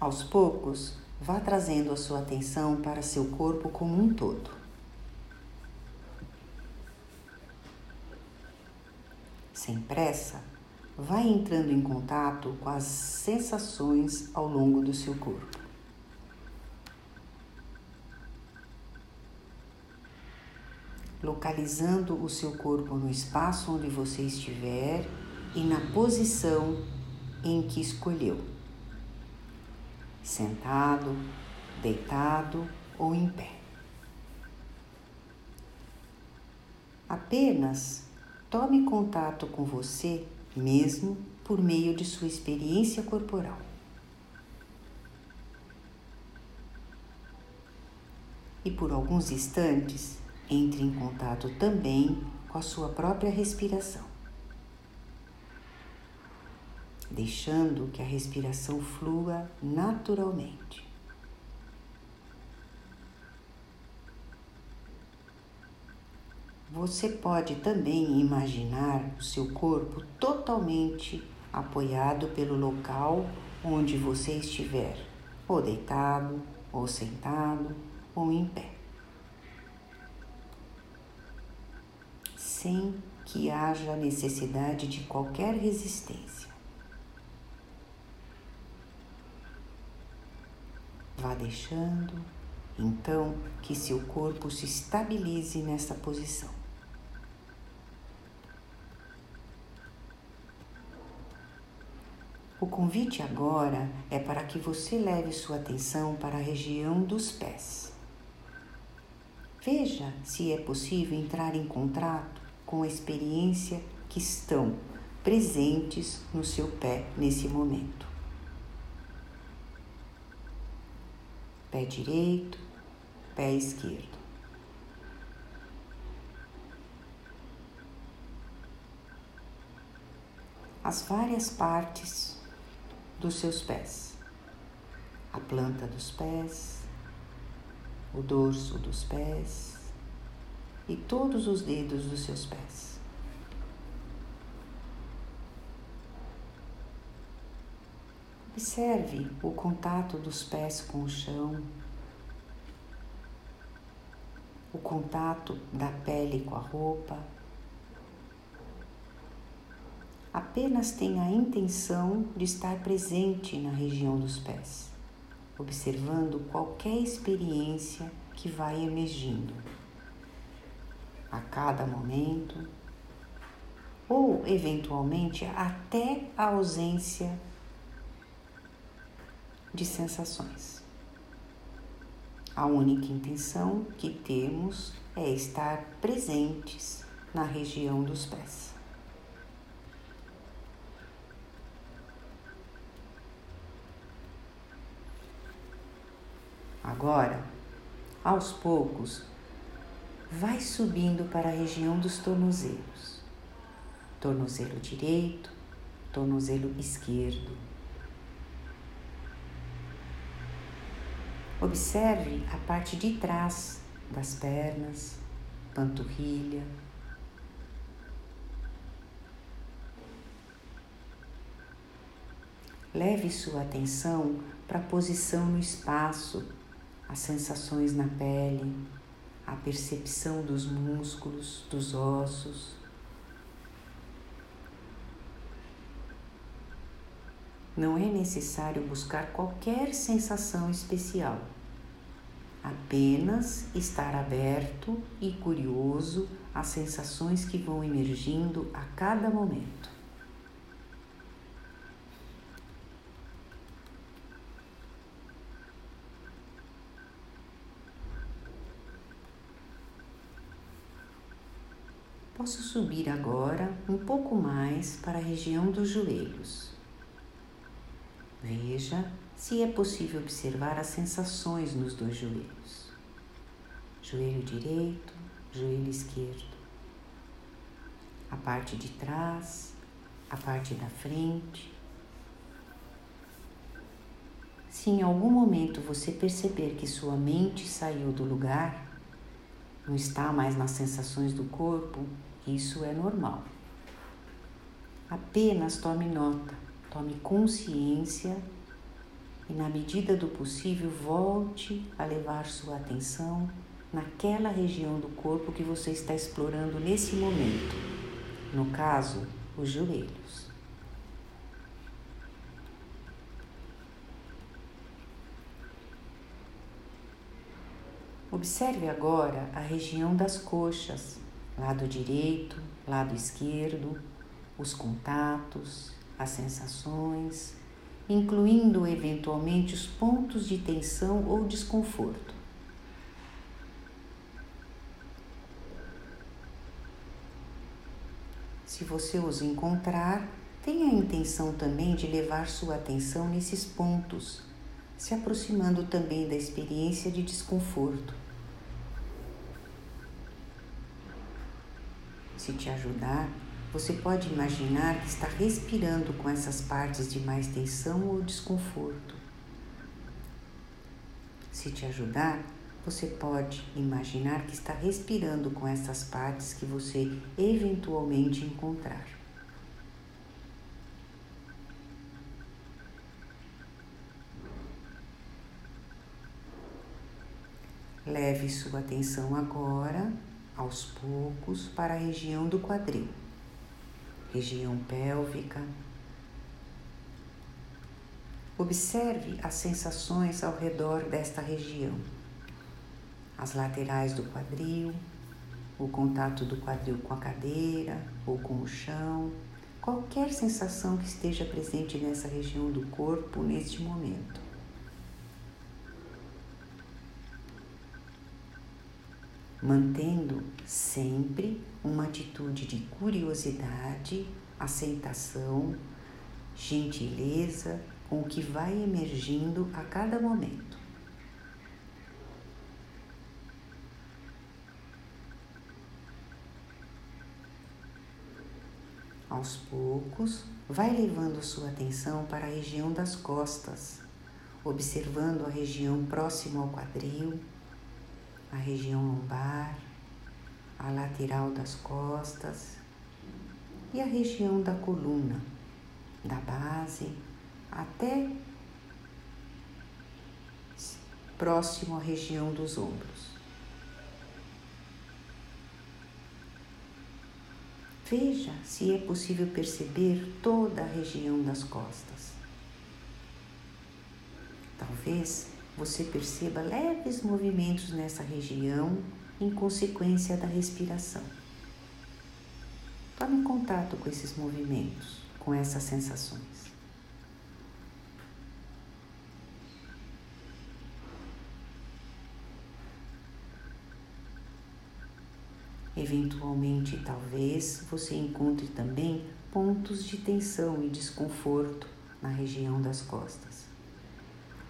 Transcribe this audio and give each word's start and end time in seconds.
Aos 0.00 0.22
poucos, 0.22 0.94
vá 1.20 1.38
trazendo 1.40 1.92
a 1.92 1.96
sua 1.96 2.20
atenção 2.20 2.76
para 2.76 3.02
seu 3.02 3.26
corpo 3.26 3.68
como 3.68 4.02
um 4.02 4.14
todo. 4.14 4.50
Sem 9.52 9.78
pressa, 9.78 10.42
vai 10.96 11.28
entrando 11.28 11.70
em 11.70 11.82
contato 11.82 12.56
com 12.62 12.70
as 12.70 12.84
sensações 12.84 14.30
ao 14.32 14.48
longo 14.48 14.80
do 14.80 14.94
seu 14.94 15.14
corpo. 15.16 15.58
Localizando 21.22 22.14
o 22.24 22.30
seu 22.30 22.56
corpo 22.56 22.94
no 22.94 23.10
espaço 23.10 23.72
onde 23.72 23.90
você 23.90 24.22
estiver 24.22 25.06
e 25.54 25.60
na 25.62 25.92
posição 25.92 26.82
em 27.44 27.60
que 27.68 27.82
escolheu 27.82 28.59
sentado, 30.22 31.16
deitado 31.82 32.68
ou 32.98 33.14
em 33.14 33.28
pé. 33.28 33.50
Apenas 37.08 38.04
tome 38.48 38.84
contato 38.84 39.46
com 39.46 39.64
você 39.64 40.26
mesmo 40.54 41.16
por 41.44 41.60
meio 41.60 41.94
de 41.96 42.04
sua 42.04 42.28
experiência 42.28 43.02
corporal. 43.02 43.58
E 48.64 48.70
por 48.70 48.92
alguns 48.92 49.30
instantes, 49.30 50.18
entre 50.48 50.82
em 50.82 50.92
contato 50.92 51.48
também 51.58 52.22
com 52.48 52.58
a 52.58 52.62
sua 52.62 52.90
própria 52.90 53.30
respiração 53.30 54.09
deixando 57.10 57.90
que 57.92 58.00
a 58.00 58.04
respiração 58.04 58.80
flua 58.80 59.50
naturalmente. 59.62 60.88
Você 66.70 67.08
pode 67.08 67.56
também 67.56 68.20
imaginar 68.20 69.16
o 69.18 69.22
seu 69.22 69.52
corpo 69.52 70.04
totalmente 70.20 71.20
apoiado 71.52 72.28
pelo 72.28 72.56
local 72.56 73.26
onde 73.64 73.96
você 73.96 74.34
estiver, 74.34 74.96
ou 75.48 75.60
deitado, 75.60 76.40
ou 76.72 76.86
sentado, 76.86 77.74
ou 78.14 78.30
em 78.30 78.46
pé. 78.46 78.70
Sem 82.36 82.94
que 83.24 83.50
haja 83.50 83.96
necessidade 83.96 84.86
de 84.86 85.00
qualquer 85.00 85.54
resistência. 85.54 86.49
Vá 91.20 91.34
deixando 91.34 92.14
então 92.78 93.34
que 93.60 93.74
seu 93.74 94.00
corpo 94.06 94.50
se 94.50 94.64
estabilize 94.64 95.58
nessa 95.58 95.94
posição. 95.94 96.48
O 102.58 102.66
convite 102.66 103.22
agora 103.22 103.86
é 104.10 104.18
para 104.18 104.44
que 104.44 104.58
você 104.58 104.96
leve 104.96 105.30
sua 105.30 105.56
atenção 105.56 106.14
para 106.14 106.38
a 106.38 106.42
região 106.42 107.02
dos 107.02 107.30
pés. 107.30 107.92
Veja 109.62 110.14
se 110.24 110.52
é 110.54 110.58
possível 110.58 111.18
entrar 111.18 111.54
em 111.54 111.66
contato 111.66 112.40
com 112.64 112.82
a 112.82 112.86
experiência 112.86 113.82
que 114.08 114.18
estão 114.18 114.74
presentes 115.22 116.22
no 116.32 116.42
seu 116.42 116.68
pé 116.68 117.04
nesse 117.18 117.46
momento. 117.46 118.09
Pé 121.70 121.84
direito, 121.84 122.58
pé 123.34 123.54
esquerdo. 123.54 124.18
As 130.82 131.02
várias 131.02 131.50
partes 131.50 132.40
dos 133.20 133.34
seus 133.34 133.62
pés, 133.62 134.14
a 135.32 135.38
planta 135.38 135.86
dos 135.86 136.10
pés, 136.10 136.80
o 138.12 138.22
dorso 138.22 138.78
dos 138.78 139.04
pés 139.04 139.78
e 140.88 140.96
todos 140.96 141.46
os 141.46 141.62
dedos 141.62 142.06
dos 142.06 142.20
seus 142.20 142.46
pés. 142.46 142.99
Observe 148.60 149.26
o 149.42 149.52
contato 149.52 150.18
dos 150.18 150.42
pés 150.42 150.82
com 150.82 151.04
o 151.04 151.08
chão, 151.08 151.62
o 154.70 154.76
contato 154.76 155.58
da 155.72 155.88
pele 156.04 156.44
com 156.44 156.54
a 156.54 156.58
roupa. 156.58 157.18
Apenas 160.30 160.92
tenha 160.92 161.22
a 161.22 161.30
intenção 161.30 162.26
de 162.36 162.44
estar 162.44 162.76
presente 162.80 163.56
na 163.56 163.70
região 163.70 164.20
dos 164.20 164.38
pés, 164.38 164.90
observando 165.58 166.46
qualquer 166.50 166.98
experiência 166.98 168.12
que 168.34 168.50
vai 168.50 168.84
emergindo 168.84 169.54
a 171.32 171.40
cada 171.40 171.86
momento 171.86 172.68
ou 174.06 174.46
eventualmente 174.46 175.46
até 175.46 176.28
a 176.36 176.48
ausência 176.48 177.40
de 179.72 179.84
sensações. 179.84 180.82
A 182.54 182.66
única 182.66 183.06
intenção 183.06 183.86
que 183.96 184.10
temos 184.10 184.92
é 185.16 185.30
estar 185.30 185.84
presentes 186.00 187.04
na 187.32 187.44
região 187.44 188.02
dos 188.02 188.26
pés. 188.26 188.74
Agora, 196.82 197.42
aos 198.22 198.52
poucos, 198.52 199.22
vai 200.30 200.60
subindo 200.60 201.30
para 201.30 201.48
a 201.48 201.52
região 201.52 201.98
dos 201.98 202.18
tornozelos. 202.18 203.22
Tornozelo 204.20 204.78
direito, 204.80 205.50
tornozelo 206.12 206.74
esquerdo, 206.78 207.56
Observe 211.62 212.42
a 212.50 212.56
parte 212.66 212.96
de 212.96 213.18
trás 213.18 213.80
das 214.10 214.34
pernas, 214.34 215.16
panturrilha. 215.74 216.62
Leve 222.94 223.30
sua 223.30 223.60
atenção 223.60 224.40
para 224.66 224.78
a 224.78 224.82
posição 224.82 225.44
no 225.44 225.58
espaço, 225.58 226.48
as 227.06 227.18
sensações 227.18 227.94
na 227.94 228.08
pele, 228.08 228.74
a 229.46 229.54
percepção 229.54 230.42
dos 230.42 230.64
músculos, 230.64 231.66
dos 231.70 231.94
ossos. 231.94 232.79
Não 237.80 237.96
é 237.96 238.04
necessário 238.04 238.86
buscar 238.86 239.32
qualquer 239.32 239.94
sensação 239.94 240.70
especial, 240.70 241.40
apenas 242.62 243.74
estar 243.74 244.14
aberto 244.14 245.02
e 245.18 245.32
curioso 245.32 246.28
às 246.54 246.66
sensações 246.66 247.46
que 247.46 247.56
vão 247.56 247.82
emergindo 247.82 248.70
a 248.74 248.84
cada 248.94 249.30
momento. 249.30 249.88
Posso 262.36 262.60
subir 262.60 263.08
agora 263.08 263.72
um 263.88 263.96
pouco 263.96 264.34
mais 264.34 264.96
para 264.96 265.16
a 265.16 265.22
região 265.22 265.70
dos 265.70 265.88
joelhos. 265.88 266.78
Veja 268.42 269.04
se 269.36 269.62
é 269.62 269.66
possível 269.66 270.20
observar 270.20 270.78
as 270.78 270.86
sensações 270.86 271.74
nos 271.74 271.94
dois 271.94 272.16
joelhos. 272.16 272.90
Joelho 274.02 274.42
direito, 274.42 275.12
joelho 275.52 275.90
esquerdo. 275.90 276.48
A 278.30 278.36
parte 278.36 278.76
de 278.76 278.88
trás, 278.90 279.74
a 280.30 280.36
parte 280.36 280.74
da 280.74 280.88
frente. 280.88 281.70
Se 284.70 284.88
em 284.88 285.02
algum 285.02 285.30
momento 285.30 285.82
você 285.82 286.12
perceber 286.12 286.76
que 286.76 286.86
sua 286.86 287.16
mente 287.16 287.68
saiu 287.68 288.10
do 288.10 288.24
lugar, 288.24 288.86
não 289.86 289.94
está 289.94 290.32
mais 290.32 290.56
nas 290.56 290.70
sensações 290.70 291.34
do 291.34 291.44
corpo, 291.44 292.06
isso 292.46 292.84
é 292.84 292.94
normal. 292.94 293.44
Apenas 295.10 295.76
tome 295.78 296.06
nota 296.06 296.69
Tome 296.90 297.14
consciência 297.22 298.36
e, 299.48 299.52
na 299.52 299.68
medida 299.68 300.16
do 300.16 300.26
possível, 300.26 300.90
volte 300.90 301.86
a 301.96 302.04
levar 302.04 302.46
sua 302.46 302.76
atenção 302.76 303.48
naquela 303.92 304.48
região 304.48 304.98
do 304.98 305.08
corpo 305.08 305.52
que 305.52 305.62
você 305.62 305.92
está 305.92 306.14
explorando 306.14 306.80
nesse 306.80 307.14
momento. 307.14 307.74
No 308.52 308.66
caso, 308.66 309.26
os 309.56 309.68
joelhos. 309.68 310.50
Observe 318.32 318.88
agora 318.88 319.48
a 319.54 319.60
região 319.60 320.14
das 320.14 320.38
coxas, 320.38 321.18
lado 321.58 321.86
direito, 321.86 322.56
lado 322.86 323.14
esquerdo, 323.14 324.00
os 324.56 324.72
contatos, 324.72 325.99
as 326.20 326.28
sensações, 326.28 327.54
incluindo 328.06 328.86
eventualmente 328.86 329.72
os 329.72 329.86
pontos 329.86 330.46
de 330.46 330.58
tensão 330.58 331.24
ou 331.26 331.46
desconforto. 331.46 332.34
Se 338.66 338.84
você 338.84 339.18
os 339.18 339.40
encontrar, 339.40 340.28
tenha 340.62 340.90
a 340.90 340.94
intenção 340.94 341.54
também 341.54 341.94
de 341.94 342.06
levar 342.06 342.46
sua 342.48 342.74
atenção 342.74 343.26
nesses 343.26 343.64
pontos, 343.64 344.42
se 344.98 345.14
aproximando 345.14 345.84
também 345.84 346.28
da 346.28 346.34
experiência 346.34 347.10
de 347.10 347.22
desconforto. 347.22 348.14
Se 352.36 352.52
te 352.52 352.68
ajudar, 352.68 353.26
você 353.72 353.92
pode 353.92 354.28
imaginar 354.28 355.00
que 355.00 355.08
está 355.08 355.28
respirando 355.28 356.12
com 356.14 356.28
essas 356.28 356.60
partes 356.60 357.12
de 357.12 357.20
mais 357.20 357.46
tensão 357.46 358.04
ou 358.08 358.20
desconforto. 358.20 359.14
Se 361.52 361.70
te 361.70 361.86
ajudar, 361.86 362.42
você 362.84 363.06
pode 363.06 363.64
imaginar 363.76 364.46
que 364.46 364.54
está 364.54 364.72
respirando 364.72 365.50
com 365.50 365.68
essas 365.68 366.02
partes 366.04 366.54
que 366.54 366.66
você 366.66 367.12
eventualmente 367.38 368.44
encontrar. 368.44 369.06
Leve 378.06 378.48
sua 378.48 378.80
atenção 378.80 379.36
agora 379.36 380.12
aos 380.56 380.86
poucos 380.86 381.68
para 381.68 381.94
a 381.94 381.96
região 381.96 382.48
do 382.48 382.58
quadril, 382.58 383.06
região 384.32 384.76
pélvica. 384.88 385.60
Observe 388.56 389.38
as 389.42 389.54
sensações 389.54 390.44
ao 390.44 390.56
redor 390.58 391.04
desta 391.04 391.40
região, 391.40 391.94
as 393.38 393.54
laterais 393.54 394.12
do 394.12 394.22
quadril, 394.24 394.92
o 395.78 395.88
contato 395.88 396.44
do 396.44 396.58
quadril 396.58 396.98
com 396.98 397.14
a 397.14 397.16
cadeira 397.16 397.96
ou 398.26 398.38
com 398.38 398.60
o 398.60 398.66
chão, 398.66 399.32
qualquer 399.80 400.30
sensação 400.30 400.98
que 400.98 401.06
esteja 401.06 401.44
presente 401.44 401.96
nessa 401.96 402.28
região 402.28 402.70
do 402.70 402.86
corpo 402.88 403.42
neste 403.42 403.82
momento. 403.82 404.49
Mantendo 409.62 410.42
sempre 410.64 411.62
uma 411.84 412.04
atitude 412.04 412.66
de 412.66 412.78
curiosidade, 412.86 414.26
aceitação, 414.58 415.76
gentileza 416.56 417.80
com 418.08 418.20
o 418.20 418.24
que 418.24 418.40
vai 418.40 418.72
emergindo 418.72 419.68
a 419.74 419.82
cada 419.82 420.18
momento. 420.18 420.78
Aos 429.28 429.56
poucos, 429.56 430.44
vai 430.68 430.90
levando 430.90 431.42
sua 431.42 431.68
atenção 431.68 432.26
para 432.26 432.46
a 432.46 432.50
região 432.50 432.92
das 432.92 433.14
costas, 433.14 434.00
observando 434.64 435.46
a 435.46 435.48
região 435.48 436.04
próxima 436.06 436.60
ao 436.60 436.68
quadril 436.68 437.38
a 438.52 438.56
região 438.56 439.00
lombar, 439.02 439.76
a 440.78 440.90
lateral 440.90 441.50
das 441.50 441.74
costas 441.76 442.76
e 443.92 444.00
a 444.00 444.04
região 444.04 444.62
da 444.62 444.74
coluna, 444.74 445.40
da 446.24 446.36
base 446.36 447.10
até 447.70 448.30
próximo 451.38 451.96
à 451.96 452.00
região 452.00 452.52
dos 452.52 452.76
ombros. 452.76 453.30
Veja 458.10 458.52
se 458.64 458.92
é 458.92 458.98
possível 458.98 459.46
perceber 459.46 460.36
toda 460.42 460.82
a 460.82 460.86
região 460.86 461.42
das 461.44 461.62
costas. 461.62 462.32
Talvez 464.76 465.46
você 465.76 466.04
perceba 466.04 466.60
leves 466.60 467.22
movimentos 467.22 467.90
nessa 467.92 468.22
região 468.22 468.98
em 469.40 469.50
consequência 469.50 470.36
da 470.36 470.46
respiração. 470.46 471.22
Tome 473.18 473.42
contato 473.42 473.96
com 473.96 474.08
esses 474.08 474.36
movimentos, 474.36 475.18
com 475.38 475.54
essas 475.54 475.82
sensações. 475.82 476.70
Eventualmente, 485.96 486.96
talvez 487.04 487.84
você 487.90 488.14
encontre 488.14 488.68
também 488.68 489.24
pontos 489.52 490.04
de 490.04 490.16
tensão 490.16 490.82
e 490.82 490.88
desconforto 490.88 491.86
na 492.22 492.28
região 492.28 492.80
das 492.80 493.02
costas. 493.02 493.69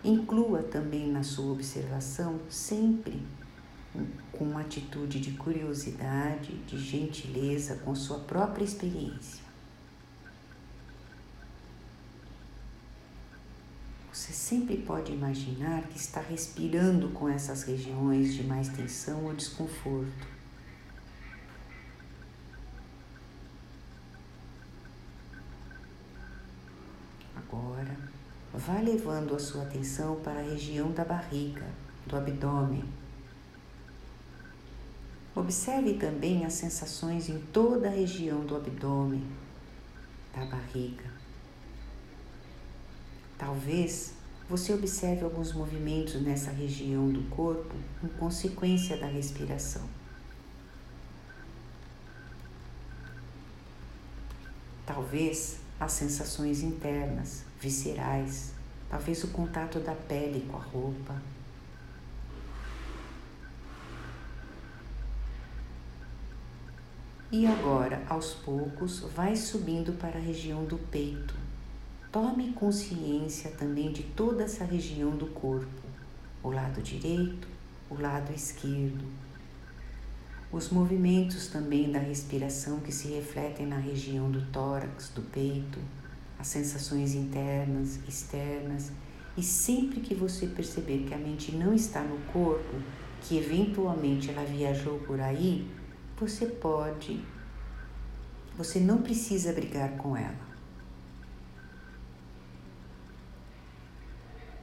Inclua 0.03 0.63
também 0.63 1.11
na 1.11 1.23
sua 1.23 1.53
observação 1.53 2.41
sempre 2.49 3.23
com 4.33 4.45
uma 4.45 4.63
atitude 4.63 5.21
de 5.21 5.33
curiosidade, 5.33 6.55
de 6.67 6.79
gentileza 6.79 7.77
com 7.77 7.95
sua 7.95 8.21
própria 8.21 8.65
experiência. 8.65 9.51
Você 14.13 14.33
sempre 14.33 14.77
pode 14.77 15.13
imaginar 15.13 15.83
que 15.89 15.99
está 15.99 16.21
respirando 16.21 17.11
com 17.11 17.29
essas 17.29 17.63
regiões 17.65 18.35
de 18.35 18.45
mais 18.45 18.69
tensão 18.69 19.25
ou 19.25 19.35
desconforto. 19.35 20.29
Agora, 27.37 27.97
Vá 28.53 28.81
levando 28.81 29.35
a 29.35 29.39
sua 29.39 29.63
atenção 29.63 30.17
para 30.17 30.41
a 30.41 30.43
região 30.43 30.91
da 30.91 31.05
barriga, 31.05 31.67
do 32.07 32.17
abdômen. 32.17 32.85
Observe 35.35 35.95
também 35.95 36.45
as 36.45 36.55
sensações 36.55 37.29
em 37.29 37.39
toda 37.53 37.89
a 37.89 37.93
região 37.93 38.45
do 38.45 38.57
abdômen, 38.57 39.25
da 40.35 40.45
barriga. 40.45 41.05
Talvez 43.39 44.15
você 44.49 44.75
observe 44.75 45.23
alguns 45.23 45.53
movimentos 45.53 46.21
nessa 46.21 46.51
região 46.51 47.09
do 47.09 47.23
corpo 47.31 47.75
em 48.03 48.09
consequência 48.09 48.97
da 48.97 49.07
respiração. 49.07 49.89
Talvez 54.85 55.61
as 55.81 55.93
sensações 55.93 56.63
internas, 56.63 57.43
viscerais, 57.59 58.53
talvez 58.91 59.25
o 59.25 59.29
contato 59.29 59.81
da 59.81 59.95
pele 59.95 60.47
com 60.51 60.59
a 60.59 60.61
roupa. 60.61 61.17
E 67.33 67.47
agora, 67.47 68.03
aos 68.09 68.35
poucos, 68.35 69.01
vai 69.15 69.35
subindo 69.37 69.93
para 69.99 70.19
a 70.19 70.23
região 70.23 70.65
do 70.65 70.77
peito. 70.77 71.35
Tome 72.13 72.53
consciência 72.53 73.53
também 73.53 73.91
de 73.93 74.03
toda 74.03 74.43
essa 74.43 74.65
região 74.65 75.13
do 75.13 75.27
corpo, 75.29 75.87
o 76.43 76.51
lado 76.51 76.83
direito, 76.83 77.47
o 77.89 77.95
lado 77.95 78.33
esquerdo, 78.33 79.05
os 80.53 80.71
movimentos 80.71 81.47
também 81.47 81.93
da 81.93 82.01
respiração 82.01 82.81
que 82.81 82.91
se 82.91 83.09
refletem 83.09 83.67
na 83.67 83.79
região 83.79 84.31
do 84.31 84.45
tórax, 84.47 85.11
do 85.11 85.23
peito, 85.23 85.79
as 86.39 86.49
sensações 86.49 87.15
internas, 87.15 88.01
externas, 88.09 88.91
e 89.37 89.43
sempre 89.43 90.01
que 90.01 90.15
você 90.15 90.47
perceber 90.49 91.05
que 91.07 91.15
a 91.15 91.19
mente 91.19 91.53
não 91.53 91.73
está 91.73 92.03
no 92.03 92.19
corpo, 92.33 92.83
que 93.23 93.39
eventualmente 93.39 94.31
ela 94.31 94.45
viajou 94.45 94.99
por 95.01 95.21
aí, 95.21 95.71
você 96.19 96.47
pode, 96.47 97.25
você 98.57 98.81
não 98.81 99.03
precisa 99.03 99.53
brigar 99.53 99.97
com 99.97 100.17
ela. 100.17 100.51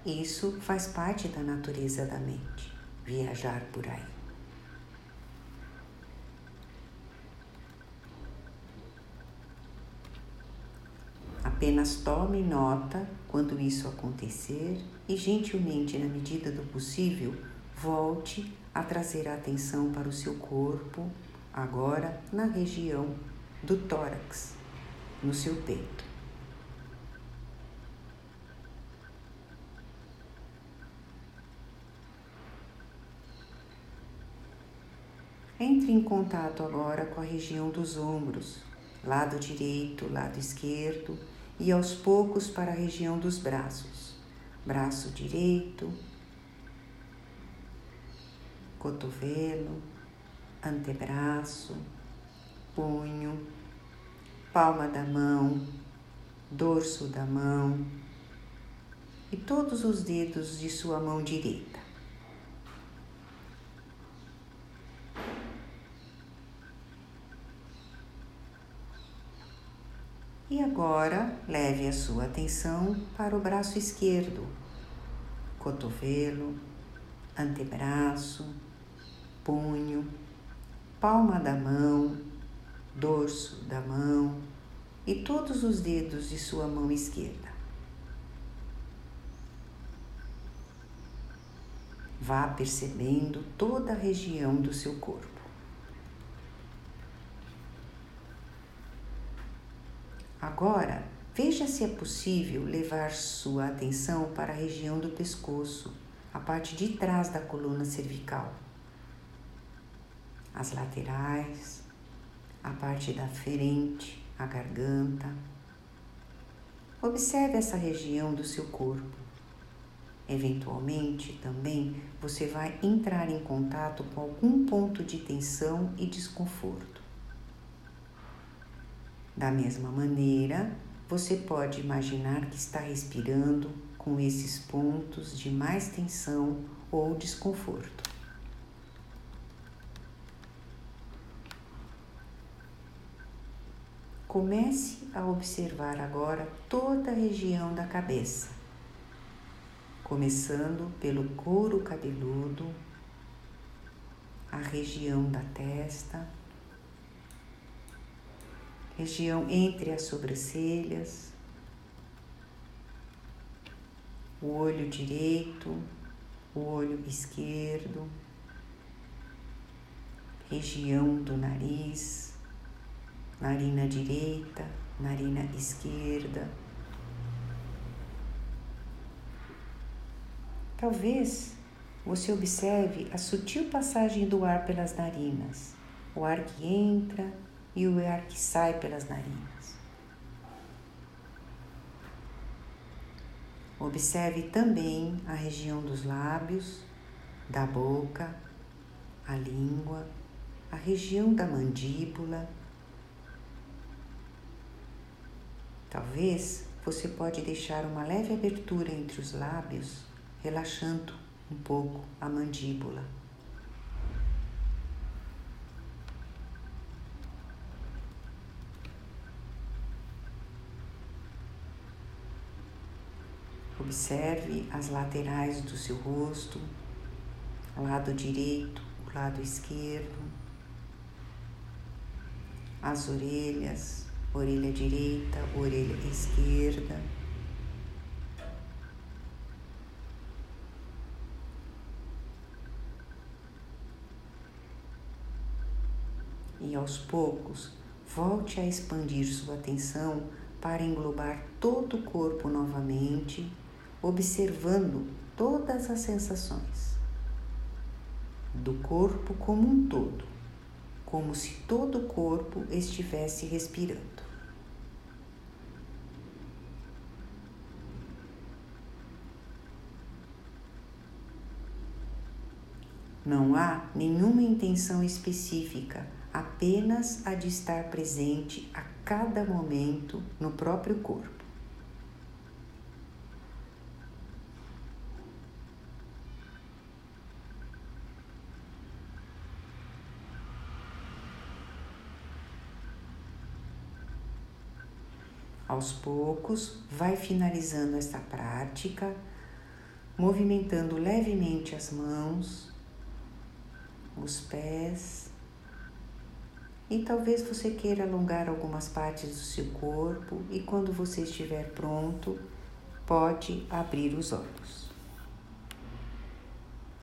Isso 0.06 0.58
faz 0.62 0.88
parte 0.88 1.28
da 1.30 1.42
natureza 1.42 2.06
da 2.06 2.20
mente, 2.20 2.74
viajar 3.06 3.62
por 3.72 3.88
aí. 3.88 4.17
Apenas 11.58 11.96
tome 11.96 12.44
nota 12.44 13.10
quando 13.28 13.60
isso 13.60 13.88
acontecer 13.88 14.80
e, 15.10 15.18
gentilmente, 15.18 15.98
na 15.98 16.06
medida 16.06 16.52
do 16.52 16.62
possível, 16.72 17.34
volte 17.76 18.56
a 18.72 18.84
trazer 18.84 19.28
a 19.28 19.34
atenção 19.34 19.92
para 19.92 20.08
o 20.08 20.14
seu 20.14 20.36
corpo, 20.36 21.10
agora 21.52 22.22
na 22.32 22.46
região 22.46 23.16
do 23.64 23.76
tórax, 23.76 24.54
no 25.24 25.34
seu 25.34 25.56
peito. 25.64 26.06
Entre 35.60 35.92
em 35.92 36.04
contato 36.04 36.62
agora 36.62 37.08
com 37.08 37.20
a 37.20 37.24
região 37.24 37.72
dos 37.72 37.98
ombros, 37.98 38.60
lado 39.04 39.40
direito, 39.40 40.08
lado 40.14 40.38
esquerdo 40.38 41.18
e 41.60 41.72
aos 41.72 41.94
poucos 41.94 42.50
para 42.50 42.72
a 42.72 42.76
região 42.76 43.18
dos 43.18 43.38
braços. 43.38 44.16
Braço 44.66 45.12
direito, 45.12 45.92
cotovelo, 48.78 49.82
antebraço, 50.64 51.76
punho, 52.76 53.48
palma 54.54 54.88
da 54.88 55.04
mão, 55.04 55.66
dorso 56.52 57.08
da 57.08 57.26
mão 57.26 57.86
e 59.32 59.38
todos 59.38 59.84
os 59.84 60.04
dedos 60.04 60.60
de 60.60 60.70
sua 60.70 61.00
mão 61.00 61.22
direita. 61.22 61.80
E 70.50 70.62
agora 70.78 71.36
leve 71.48 71.88
a 71.88 71.92
sua 71.92 72.26
atenção 72.26 72.96
para 73.18 73.36
o 73.36 73.40
braço 73.40 73.80
esquerdo, 73.80 74.46
cotovelo, 75.58 76.54
antebraço, 77.36 78.54
punho, 79.44 80.08
palma 81.02 81.40
da 81.40 81.56
mão, 81.56 82.16
dorso 82.94 83.64
da 83.64 83.82
mão 83.82 84.40
e 85.08 85.16
todos 85.16 85.64
os 85.64 85.82
dedos 85.82 86.30
de 86.30 86.38
sua 86.38 86.68
mão 86.68 86.92
esquerda. 86.92 87.50
Vá 92.22 92.50
percebendo 92.50 93.44
toda 93.58 93.94
a 93.94 93.96
região 93.96 94.56
do 94.56 94.72
seu 94.72 94.94
corpo. 94.98 95.37
Agora, 100.48 101.04
veja 101.36 101.68
se 101.68 101.84
é 101.84 101.90
possível 101.90 102.64
levar 102.64 103.12
sua 103.12 103.68
atenção 103.68 104.32
para 104.32 104.54
a 104.54 104.56
região 104.56 104.98
do 104.98 105.10
pescoço, 105.10 105.94
a 106.34 106.40
parte 106.40 106.74
de 106.74 106.94
trás 106.94 107.28
da 107.28 107.42
coluna 107.42 107.84
cervical, 107.84 108.54
as 110.56 110.72
laterais, 110.72 111.84
a 112.64 112.70
parte 112.70 113.12
da 113.12 113.28
frente, 113.28 114.26
a 114.40 114.46
garganta. 114.46 115.28
Observe 117.02 117.58
essa 117.58 117.76
região 117.76 118.34
do 118.34 118.46
seu 118.46 118.68
corpo. 118.68 119.18
Eventualmente, 120.30 121.34
também 121.44 122.02
você 122.22 122.48
vai 122.48 122.80
entrar 122.82 123.30
em 123.30 123.44
contato 123.44 124.02
com 124.16 124.22
algum 124.22 124.66
ponto 124.66 125.04
de 125.04 125.18
tensão 125.18 125.94
e 125.98 126.06
desconforto. 126.06 126.97
Da 129.38 129.52
mesma 129.52 129.92
maneira, 129.92 130.72
você 131.08 131.36
pode 131.36 131.80
imaginar 131.80 132.48
que 132.48 132.56
está 132.56 132.80
respirando 132.80 133.70
com 133.96 134.20
esses 134.20 134.58
pontos 134.58 135.38
de 135.38 135.52
mais 135.52 135.90
tensão 135.90 136.66
ou 136.92 137.14
desconforto. 137.14 138.04
Comece 144.28 145.08
a 145.14 145.24
observar 145.24 146.00
agora 146.00 146.50
toda 146.68 147.12
a 147.12 147.14
região 147.14 147.76
da 147.76 147.86
cabeça, 147.86 148.50
começando 150.04 150.92
pelo 151.00 151.30
couro 151.36 151.82
cabeludo, 151.82 152.66
a 154.52 154.58
região 154.58 155.30
da 155.30 155.42
testa 155.54 156.28
região 158.98 159.48
entre 159.48 159.92
as 159.92 160.02
sobrancelhas, 160.02 161.32
o 164.42 164.48
olho 164.48 164.90
direito, 164.90 165.80
o 166.56 166.60
olho 166.62 167.04
esquerdo, 167.08 168.10
região 170.50 171.22
do 171.22 171.38
nariz, 171.38 172.34
narina 173.40 173.88
direita, 173.88 174.66
narina 175.00 175.44
esquerda. 175.56 176.50
Talvez 180.76 181.56
você 182.04 182.32
observe 182.32 183.08
a 183.12 183.18
sutil 183.20 183.70
passagem 183.70 184.28
do 184.28 184.44
ar 184.44 184.66
pelas 184.66 184.96
narinas, 184.96 185.76
o 186.16 186.24
ar 186.24 186.44
que 186.44 186.66
entra 186.66 187.32
e 187.78 187.88
o 187.88 188.00
ar 188.04 188.22
que 188.26 188.40
sai 188.40 188.80
pelas 188.80 189.08
narinas. 189.08 189.76
Observe 193.80 194.42
também 194.50 195.16
a 195.28 195.36
região 195.36 195.80
dos 195.82 196.04
lábios, 196.04 196.82
da 197.48 197.68
boca, 197.68 198.36
a 199.28 199.36
língua, 199.36 200.08
a 200.72 200.76
região 200.76 201.36
da 201.36 201.46
mandíbula. 201.46 202.50
Talvez 205.88 206.66
você 206.84 207.08
pode 207.08 207.42
deixar 207.44 207.86
uma 207.86 208.04
leve 208.04 208.34
abertura 208.34 208.92
entre 208.92 209.22
os 209.22 209.34
lábios, 209.34 210.04
relaxando 210.42 211.14
um 211.52 211.58
pouco 211.58 212.04
a 212.20 212.28
mandíbula. 212.28 213.17
Observe 223.88 224.68
as 224.70 224.90
laterais 224.90 225.62
do 225.62 225.78
seu 225.78 225.96
rosto, 225.96 226.60
lado 227.78 228.14
direito, 228.14 228.82
o 229.08 229.18
lado 229.18 229.42
esquerdo, 229.42 230.22
as 232.82 233.08
orelhas, 233.08 234.06
orelha 234.34 234.74
direita, 234.74 235.38
orelha 235.56 235.96
esquerda. 236.06 237.02
E 246.60 246.76
aos 246.76 246.98
poucos, 246.98 247.72
volte 248.14 248.60
a 248.60 248.68
expandir 248.68 249.34
sua 249.34 249.56
atenção 249.56 250.24
para 250.60 250.84
englobar 250.84 251.42
todo 251.62 251.96
o 251.96 252.04
corpo 252.04 252.50
novamente 252.50 253.50
observando 254.02 255.08
todas 255.36 255.90
as 255.90 256.00
sensações 256.00 256.98
do 258.54 258.74
corpo 258.76 259.34
como 259.36 259.68
um 259.68 259.88
todo, 259.88 260.26
como 261.06 261.34
se 261.34 261.54
todo 261.68 262.00
o 262.00 262.08
corpo 262.08 262.64
estivesse 262.72 263.46
respirando. 263.46 264.28
Não 273.26 273.56
há 273.56 273.86
nenhuma 273.94 274.42
intenção 274.42 275.04
específica, 275.04 276.08
apenas 276.34 277.26
a 277.28 277.36
de 277.36 277.50
estar 277.50 277.86
presente 277.90 278.72
a 278.74 278.82
cada 279.04 279.44
momento 279.44 280.24
no 280.40 280.52
próprio 280.52 280.96
corpo. 281.00 281.37
Aos 295.68 295.92
poucos, 295.92 296.78
vai 296.90 297.18
finalizando 297.18 297.98
esta 297.98 298.20
prática, 298.20 299.14
movimentando 300.18 300.98
levemente 300.98 301.76
as 301.76 301.92
mãos, 301.92 302.72
os 304.16 304.40
pés. 304.42 305.30
E 306.90 307.04
talvez 307.04 307.42
você 307.42 307.72
queira 307.72 308.06
alongar 308.06 308.48
algumas 308.48 308.88
partes 308.88 309.30
do 309.30 309.36
seu 309.36 309.66
corpo, 309.72 310.42
e 310.50 310.62
quando 310.62 310.94
você 310.94 311.22
estiver 311.24 311.72
pronto, 311.72 312.40
pode 313.06 313.68
abrir 313.70 314.16
os 314.16 314.32
olhos. 314.32 314.87